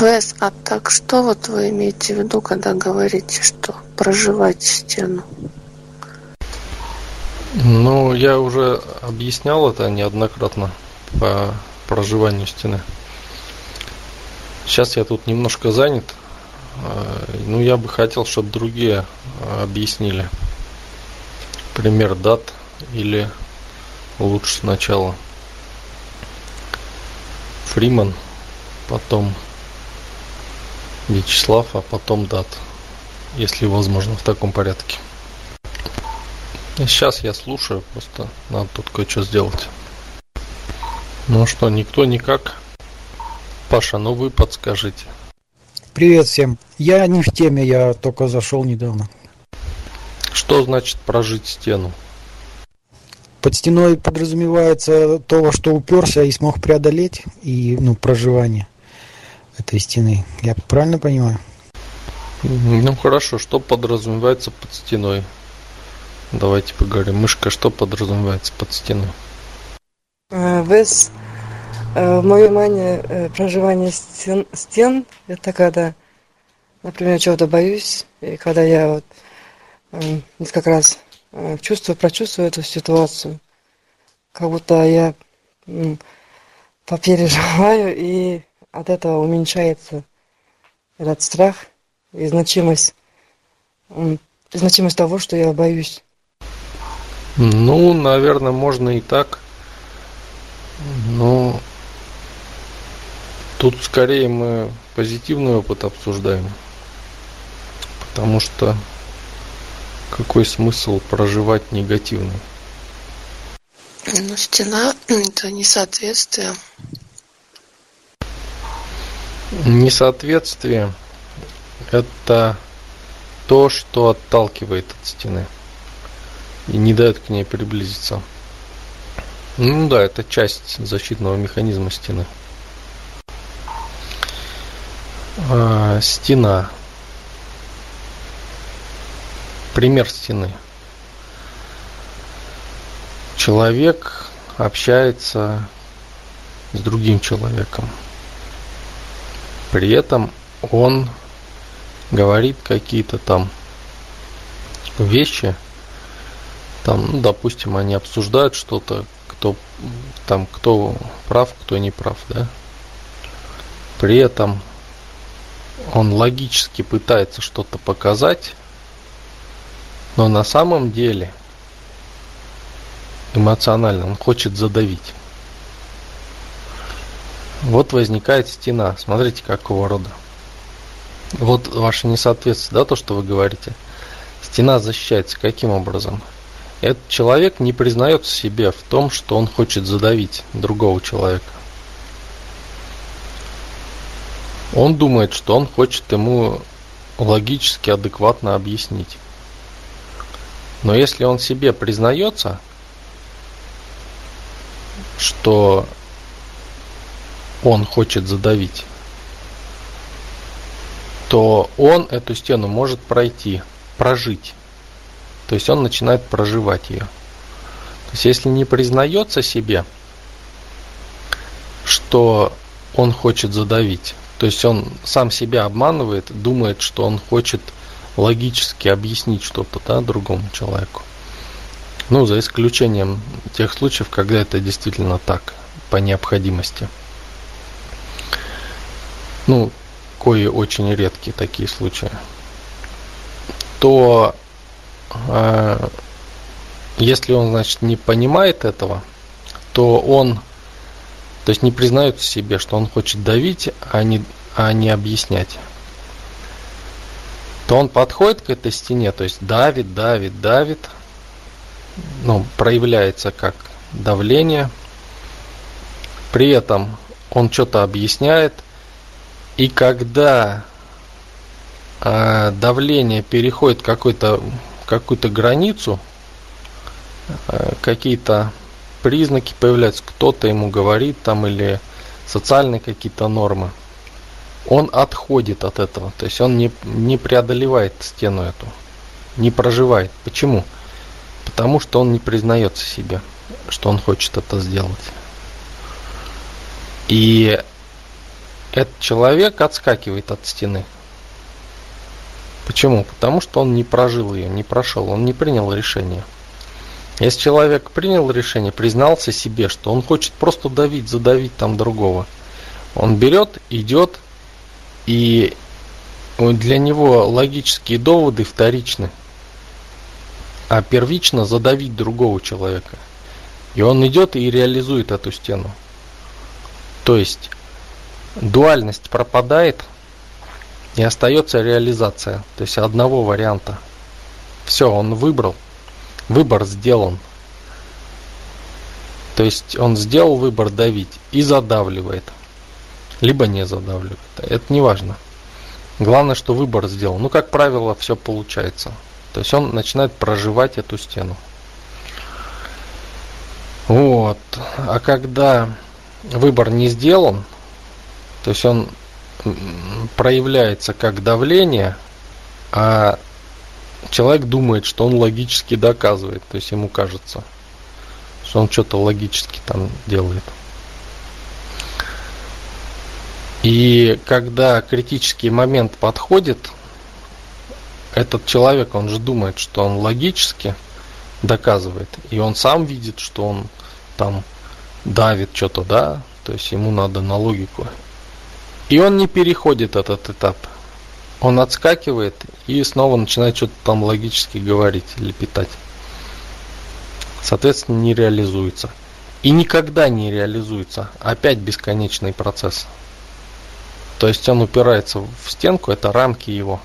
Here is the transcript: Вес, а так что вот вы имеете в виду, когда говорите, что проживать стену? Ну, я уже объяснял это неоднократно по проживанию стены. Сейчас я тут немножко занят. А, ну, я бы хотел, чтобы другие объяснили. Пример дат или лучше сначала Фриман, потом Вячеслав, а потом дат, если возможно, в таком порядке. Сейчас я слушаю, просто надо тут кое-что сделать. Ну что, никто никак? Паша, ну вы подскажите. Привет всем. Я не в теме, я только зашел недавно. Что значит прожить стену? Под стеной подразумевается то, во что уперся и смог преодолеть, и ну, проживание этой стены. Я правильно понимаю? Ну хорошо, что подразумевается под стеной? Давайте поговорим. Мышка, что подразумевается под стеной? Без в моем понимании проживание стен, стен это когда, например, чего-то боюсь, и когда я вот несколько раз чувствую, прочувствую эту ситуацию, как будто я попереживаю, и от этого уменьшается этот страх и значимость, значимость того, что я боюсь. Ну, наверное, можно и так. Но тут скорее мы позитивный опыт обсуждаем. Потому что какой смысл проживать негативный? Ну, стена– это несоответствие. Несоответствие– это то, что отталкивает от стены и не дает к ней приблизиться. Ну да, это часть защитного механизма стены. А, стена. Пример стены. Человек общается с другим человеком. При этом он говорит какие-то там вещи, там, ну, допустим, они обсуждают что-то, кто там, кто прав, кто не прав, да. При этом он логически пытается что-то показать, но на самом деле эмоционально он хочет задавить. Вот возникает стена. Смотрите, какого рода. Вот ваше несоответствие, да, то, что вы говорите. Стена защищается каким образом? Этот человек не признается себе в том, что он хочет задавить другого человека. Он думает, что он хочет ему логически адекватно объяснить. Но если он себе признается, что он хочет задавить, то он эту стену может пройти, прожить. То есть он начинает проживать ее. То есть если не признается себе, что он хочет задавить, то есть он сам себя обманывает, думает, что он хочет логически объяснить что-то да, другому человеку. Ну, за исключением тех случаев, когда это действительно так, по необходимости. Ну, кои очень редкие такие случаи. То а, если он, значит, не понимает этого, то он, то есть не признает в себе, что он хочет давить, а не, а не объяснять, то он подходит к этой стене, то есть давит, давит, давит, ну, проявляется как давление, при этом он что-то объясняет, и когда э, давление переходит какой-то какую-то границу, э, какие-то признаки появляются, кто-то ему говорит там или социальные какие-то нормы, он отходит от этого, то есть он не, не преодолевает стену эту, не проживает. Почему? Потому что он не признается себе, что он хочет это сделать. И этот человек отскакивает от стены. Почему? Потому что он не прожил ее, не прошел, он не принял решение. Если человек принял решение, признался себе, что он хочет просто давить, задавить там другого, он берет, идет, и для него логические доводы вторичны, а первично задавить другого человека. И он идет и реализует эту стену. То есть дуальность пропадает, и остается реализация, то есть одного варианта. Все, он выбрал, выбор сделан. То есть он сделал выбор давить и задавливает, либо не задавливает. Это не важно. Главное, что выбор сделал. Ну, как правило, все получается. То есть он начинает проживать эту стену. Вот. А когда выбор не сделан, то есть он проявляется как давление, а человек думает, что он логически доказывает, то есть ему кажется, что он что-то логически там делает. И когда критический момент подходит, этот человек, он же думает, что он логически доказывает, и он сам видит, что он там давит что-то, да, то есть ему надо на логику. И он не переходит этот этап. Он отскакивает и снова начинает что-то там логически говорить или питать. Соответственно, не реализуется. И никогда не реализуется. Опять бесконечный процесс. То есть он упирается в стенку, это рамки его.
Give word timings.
Вес, 0.00 0.36
а 0.38 0.52
так 0.52 0.90
что 0.90 1.22
вот 1.22 1.48
вы 1.48 1.70
имеете 1.70 2.14
в 2.14 2.18
виду, 2.18 2.40
когда 2.40 2.72
говорите, 2.72 3.42
что 3.42 3.74
проживать 3.96 4.62
стену? 4.62 5.24
Ну, 7.54 8.14
я 8.14 8.38
уже 8.38 8.80
объяснял 9.02 9.68
это 9.68 9.90
неоднократно 9.90 10.70
по 11.18 11.52
проживанию 11.88 12.46
стены. 12.46 12.80
Сейчас 14.66 14.96
я 14.96 15.02
тут 15.02 15.26
немножко 15.26 15.72
занят. 15.72 16.04
А, 16.84 17.24
ну, 17.46 17.60
я 17.60 17.76
бы 17.76 17.88
хотел, 17.88 18.24
чтобы 18.24 18.50
другие 18.50 19.04
объяснили. 19.60 20.30
Пример 21.74 22.14
дат 22.14 22.52
или 22.92 23.28
лучше 24.20 24.58
сначала 24.58 25.16
Фриман, 27.64 28.14
потом 28.88 29.34
Вячеслав, 31.08 31.74
а 31.74 31.80
потом 31.80 32.26
дат, 32.26 32.46
если 33.36 33.64
возможно, 33.66 34.14
в 34.14 34.22
таком 34.22 34.52
порядке. 34.52 34.98
Сейчас 36.76 37.24
я 37.24 37.32
слушаю, 37.32 37.82
просто 37.92 38.28
надо 38.50 38.68
тут 38.74 38.90
кое-что 38.90 39.22
сделать. 39.22 39.68
Ну 41.26 41.46
что, 41.46 41.70
никто 41.70 42.04
никак? 42.04 42.56
Паша, 43.70 43.98
ну 43.98 44.14
вы 44.14 44.30
подскажите. 44.30 45.06
Привет 45.94 46.26
всем. 46.26 46.58
Я 46.76 47.06
не 47.06 47.22
в 47.22 47.32
теме, 47.32 47.66
я 47.66 47.94
только 47.94 48.28
зашел 48.28 48.64
недавно. 48.64 49.08
Что 50.32 50.62
значит 50.62 50.98
прожить 50.98 51.46
стену? 51.46 51.90
Под 53.40 53.54
стеной 53.54 53.96
подразумевается 53.96 55.18
то, 55.18 55.42
во 55.42 55.52
что 55.52 55.72
уперся 55.72 56.22
и 56.22 56.30
смог 56.30 56.60
преодолеть, 56.60 57.22
и 57.42 57.76
ну, 57.80 57.94
проживание 57.94 58.66
этой 59.58 59.78
стены. 59.78 60.24
Я 60.42 60.54
правильно 60.54 60.98
понимаю? 60.98 61.38
Ну 62.42 62.94
хорошо, 62.96 63.38
что 63.38 63.58
подразумевается 63.58 64.50
под 64.50 64.72
стеной? 64.72 65.24
Давайте 66.32 66.74
поговорим. 66.74 67.16
Мышка, 67.16 67.50
что 67.50 67.70
подразумевается 67.70 68.52
под 68.52 68.72
стеной? 68.72 69.08
Без 70.30 71.10
в 71.94 72.22
моем 72.22 72.54
понимании 72.54 73.28
проживание 73.28 73.90
стен, 73.90 74.46
стен 74.52 75.06
это 75.26 75.52
когда, 75.52 75.94
например, 76.82 77.18
чего-то 77.18 77.46
боюсь, 77.46 78.04
и 78.20 78.36
когда 78.36 78.62
я 78.62 78.88
вот 78.88 79.04
несколько 80.38 80.70
раз 80.70 80.98
чувствую, 81.60 81.96
прочувствую 81.96 82.48
эту 82.48 82.62
ситуацию, 82.62 83.40
как 84.32 84.50
будто 84.50 84.84
я 84.84 85.14
попереживаю, 86.84 87.96
и 87.96 88.42
от 88.78 88.90
этого 88.90 89.18
уменьшается 89.18 90.04
этот 90.98 91.20
страх 91.20 91.66
и 92.12 92.26
значимость, 92.28 92.94
значимость 94.52 94.96
того, 94.96 95.18
что 95.18 95.36
я 95.36 95.52
боюсь. 95.52 96.04
Ну, 97.36 97.92
наверное, 97.92 98.52
можно 98.52 98.96
и 98.96 99.00
так. 99.00 99.40
Но 101.08 101.60
тут 103.58 103.82
скорее 103.82 104.28
мы 104.28 104.70
позитивный 104.94 105.56
опыт 105.56 105.82
обсуждаем. 105.82 106.48
Потому 108.00 108.38
что 108.38 108.76
какой 110.10 110.44
смысл 110.46 111.00
проживать 111.10 111.72
негативный? 111.72 112.38
Ну, 114.06 114.36
стена– 114.36 114.94
это 115.08 115.50
несоответствие. 115.50 116.54
Несоответствие– 119.68 120.94
это 121.90 122.56
то, 123.46 123.68
что 123.68 124.08
отталкивает 124.08 124.86
от 124.90 125.06
стены 125.06 125.44
и 126.68 126.78
не 126.78 126.94
дает 126.94 127.18
к 127.18 127.28
ней 127.28 127.44
приблизиться. 127.44 128.22
Ну 129.58 129.86
да, 129.90 130.00
это 130.02 130.24
часть 130.24 130.78
защитного 130.78 131.36
механизма 131.36 131.90
стены. 131.90 132.24
А, 135.50 136.00
стена. 136.00 136.70
Пример 139.74 140.08
стены. 140.08 140.50
Человек 143.36 144.30
общается 144.56 145.68
с 146.72 146.80
другим 146.80 147.20
человеком. 147.20 147.86
При 149.70 149.90
этом 149.90 150.30
он 150.70 151.08
говорит 152.10 152.56
какие-то 152.64 153.18
там 153.18 153.50
вещи, 154.98 155.54
там, 156.84 157.06
ну, 157.12 157.20
допустим, 157.20 157.76
они 157.76 157.94
обсуждают 157.94 158.54
что-то, 158.54 159.04
кто 159.26 159.56
там, 160.26 160.46
кто 160.46 160.96
прав, 161.28 161.52
кто 161.60 161.76
не 161.76 161.90
прав, 161.90 162.16
да. 162.28 162.46
При 164.00 164.16
этом 164.16 164.60
он 165.92 166.12
логически 166.12 166.82
пытается 166.82 167.42
что-то 167.42 167.78
показать, 167.78 168.54
но 170.16 170.28
на 170.28 170.44
самом 170.44 170.90
деле 170.92 171.32
эмоционально 173.34 174.06
он 174.06 174.16
хочет 174.16 174.56
задавить. 174.56 175.14
Вот 177.68 177.92
возникает 177.92 178.48
стена. 178.48 178.96
Смотрите, 178.96 179.42
какого 179.46 179.90
рода. 179.90 180.08
Вот 181.32 181.68
ваше 181.68 182.06
несоответствие, 182.06 182.80
да, 182.80 182.86
то, 182.86 182.96
что 182.96 183.14
вы 183.14 183.22
говорите. 183.22 183.74
Стена 184.40 184.78
защищается 184.78 185.38
каким 185.38 185.68
образом? 185.68 186.22
Этот 186.80 187.06
человек 187.08 187.60
не 187.60 187.74
признается 187.74 188.34
себе 188.34 188.72
в 188.72 188.82
том, 188.88 189.10
что 189.10 189.36
он 189.36 189.46
хочет 189.46 189.86
задавить 189.86 190.44
другого 190.54 191.02
человека. 191.02 191.44
Он 194.72 194.96
думает, 194.96 195.34
что 195.34 195.54
он 195.54 195.66
хочет 195.66 196.10
ему 196.10 196.62
логически 197.18 197.90
адекватно 197.90 198.54
объяснить. 198.54 199.18
Но 200.84 200.94
если 200.94 201.24
он 201.24 201.38
себе 201.38 201.74
признается, 201.74 202.60
что 205.18 205.86
он 207.62 207.84
хочет 207.84 208.26
задавить, 208.26 208.84
то 211.28 211.70
он 211.76 212.06
эту 212.10 212.34
стену 212.34 212.68
может 212.68 213.00
пройти, 213.00 213.62
прожить. 213.96 214.54
То 215.48 215.54
есть 215.54 215.68
он 215.68 215.82
начинает 215.82 216.24
проживать 216.24 216.90
ее. 216.90 217.00
То 217.00 218.12
есть 218.12 218.24
если 218.24 218.48
не 218.48 218.64
признается 218.64 219.42
себе, 219.42 219.84
что 221.84 222.52
он 222.94 223.12
хочет 223.12 223.52
задавить, 223.52 224.14
то 224.38 224.46
есть 224.46 224.64
он 224.64 224.86
сам 225.04 225.30
себя 225.30 225.64
обманывает, 225.64 226.26
думает, 226.30 226.80
что 226.80 227.04
он 227.04 227.18
хочет 227.18 227.60
логически 228.16 228.88
объяснить 228.88 229.42
что-то 229.42 229.80
да, 229.86 230.00
другому 230.00 230.48
человеку. 230.52 231.02
Ну, 232.10 232.24
за 232.24 232.38
исключением 232.38 233.20
тех 233.54 233.72
случаев, 233.72 234.08
когда 234.08 234.40
это 234.40 234.60
действительно 234.60 235.18
так, 235.18 235.54
по 235.90 235.96
необходимости. 235.96 236.88
Ну, 239.48 239.70
кои 240.18 240.46
очень 240.46 240.94
редкие 240.94 241.32
такие 241.32 241.68
случаи. 241.68 242.10
То 243.80 244.36
а, 245.10 245.88
если 246.98 247.32
он, 247.32 247.50
значит, 247.50 247.80
не 247.80 247.96
понимает 247.96 248.64
этого, 248.64 249.02
то 249.72 249.98
он, 250.00 250.36
то 251.44 251.50
есть 251.50 251.62
не 251.62 251.72
признает 251.72 252.18
в 252.18 252.24
себе, 252.24 252.58
что 252.58 252.76
он 252.76 252.88
хочет 252.88 253.24
давить, 253.24 253.70
а 253.90 254.02
не, 254.02 254.22
а 254.54 254.72
не 254.72 254.90
объяснять, 254.90 255.58
то 257.66 257.76
он 257.76 257.88
подходит 257.88 258.42
к 258.42 258.50
этой 258.50 258.70
стене, 258.70 259.12
то 259.12 259.24
есть 259.24 259.38
давит, 259.40 259.94
давит, 259.94 260.40
давит, 260.40 260.90
ну, 262.24 262.44
проявляется 262.56 263.30
как 263.30 263.54
давление, 263.92 264.68
при 266.32 266.50
этом 266.50 266.98
он 267.30 267.50
что-то 267.50 267.82
объясняет, 267.82 268.52
и 269.58 269.68
когда 269.68 270.64
э, 272.00 272.52
давление 272.52 273.22
переходит 273.22 273.82
какой-то 273.82 274.40
какую-то 274.86 275.28
границу, 275.28 275.98
э, 277.48 277.72
какие-то 277.82 278.52
признаки 279.02 279.54
появляются, 279.58 280.04
кто-то 280.06 280.46
ему 280.46 280.70
говорит 280.70 281.20
там 281.22 281.46
или 281.46 281.80
социальные 282.26 282.80
какие-то 282.80 283.26
нормы, 283.26 283.70
он 284.66 284.90
отходит 284.92 285.64
от 285.64 285.80
этого, 285.80 286.12
то 286.16 286.26
есть 286.26 286.40
он 286.40 286.56
не, 286.56 286.70
не 286.84 287.18
преодолевает 287.18 287.94
стену 287.98 288.42
эту, 288.42 288.66
не 289.36 289.50
проживает. 289.50 290.12
Почему? 290.24 290.64
Потому 291.44 291.80
что 291.80 292.00
он 292.00 292.12
не 292.12 292.20
признается 292.20 292.84
себе, 292.84 293.20
что 293.68 293.88
он 293.90 293.98
хочет 293.98 294.36
это 294.36 294.60
сделать. 294.60 294.92
И 297.08 297.58
этот 298.72 298.98
человек 299.00 299.60
отскакивает 299.60 300.30
от 300.30 300.44
стены. 300.46 300.84
Почему? 302.66 303.04
Потому 303.04 303.40
что 303.40 303.60
он 303.60 303.74
не 303.74 303.82
прожил 303.82 304.34
ее, 304.34 304.48
не 304.48 304.62
прошел, 304.62 305.08
он 305.08 305.24
не 305.24 305.32
принял 305.32 305.72
решение. 305.72 306.22
Если 307.18 307.40
человек 307.40 307.90
принял 307.90 308.30
решение, 308.30 308.70
признался 308.70 309.32
себе, 309.32 309.68
что 309.68 309.92
он 309.92 310.02
хочет 310.02 310.32
просто 310.34 310.68
давить, 310.68 311.08
задавить 311.08 311.56
там 311.56 311.76
другого, 311.76 312.26
он 312.94 313.16
берет, 313.16 313.58
идет, 313.70 314.18
и 315.06 315.56
для 316.38 316.78
него 316.78 317.26
логические 317.26 317.98
доводы 317.98 318.44
вторичны, 318.44 319.10
а 320.68 320.82
первично 320.82 321.44
задавить 321.44 321.96
другого 321.96 322.40
человека. 322.40 322.96
И 323.74 323.82
он 323.82 324.06
идет 324.06 324.36
и 324.36 324.50
реализует 324.50 325.10
эту 325.10 325.32
стену. 325.32 325.70
То 327.04 327.16
есть 327.16 327.50
дуальность 328.40 329.10
пропадает, 329.10 329.84
и 330.96 331.02
остается 331.02 331.62
реализация, 331.62 332.42
то 332.56 332.62
есть 332.62 332.78
одного 332.78 333.22
варианта. 333.22 333.78
Все, 334.64 334.90
он 334.90 335.14
выбрал, 335.14 335.54
выбор 336.28 336.64
сделан. 336.64 337.18
То 339.36 339.44
есть 339.44 339.78
он 339.78 339.96
сделал 339.96 340.36
выбор 340.36 340.70
давить 340.70 341.20
и 341.30 341.42
задавливает, 341.42 342.24
либо 343.20 343.46
не 343.46 343.64
задавливает. 343.64 344.18
Это 344.38 344.72
не 344.72 344.80
важно. 344.80 345.16
Главное, 346.00 346.34
что 346.34 346.54
выбор 346.54 346.88
сделал. 346.88 347.18
Ну, 347.18 347.28
как 347.28 347.50
правило, 347.50 347.94
все 347.94 348.16
получается. 348.16 348.92
То 349.32 349.40
есть 349.40 349.54
он 349.54 349.74
начинает 349.74 350.12
проживать 350.12 350.78
эту 350.78 350.98
стену. 350.98 351.36
Вот. 353.86 354.38
А 354.76 354.98
когда 355.00 355.68
выбор 356.24 356.70
не 356.70 356.88
сделан, 356.88 357.44
то 358.44 358.50
есть 358.50 358.64
он 358.64 358.88
проявляется 360.16 360.92
как 360.92 361.22
давление, 361.22 361.96
а 362.72 363.18
человек 364.10 364.44
думает, 364.44 364.84
что 364.84 365.06
он 365.06 365.14
логически 365.14 365.74
доказывает, 365.74 366.42
то 366.48 366.56
есть 366.56 366.70
ему 366.70 366.88
кажется, 366.88 367.44
что 368.44 368.60
он 368.60 368.70
что-то 368.70 369.00
логически 369.00 369.60
там 369.66 369.90
делает. 370.06 370.42
И 373.62 374.18
когда 374.24 374.80
критический 374.80 375.50
момент 375.50 375.96
подходит, 375.96 376.70
этот 378.14 378.46
человек, 378.46 378.94
он 378.94 379.08
же 379.08 379.18
думает, 379.18 379.58
что 379.58 379.84
он 379.84 379.98
логически 379.98 380.74
доказывает, 381.42 382.08
и 382.30 382.38
он 382.38 382.54
сам 382.54 382.84
видит, 382.84 383.18
что 383.18 383.46
он 383.48 383.68
там 384.16 384.42
давит 385.04 385.50
что-то, 385.52 385.82
да, 385.82 386.22
то 386.44 386.52
есть 386.52 386.72
ему 386.72 386.90
надо 386.90 387.20
на 387.20 387.36
логику. 387.36 387.86
И 388.88 388.98
он 388.98 389.16
не 389.16 389.26
переходит 389.26 389.96
этот 389.96 390.30
этап. 390.30 390.56
Он 391.40 391.60
отскакивает 391.60 392.34
и 392.66 392.82
снова 392.82 393.16
начинает 393.16 393.56
что-то 393.56 393.74
там 393.84 394.02
логически 394.02 394.58
говорить 394.58 395.04
или 395.18 395.32
питать. 395.32 395.68
Соответственно, 397.42 397.98
не 397.98 398.14
реализуется. 398.14 398.90
И 399.42 399.50
никогда 399.50 400.08
не 400.08 400.32
реализуется. 400.32 401.10
Опять 401.20 401.58
бесконечный 401.58 402.32
процесс. 402.32 402.86
То 404.18 404.26
есть 404.26 404.48
он 404.48 404.62
упирается 404.62 405.20
в 405.20 405.50
стенку, 405.50 405.92
это 405.92 406.10
рамки 406.10 406.50
его. 406.50 406.80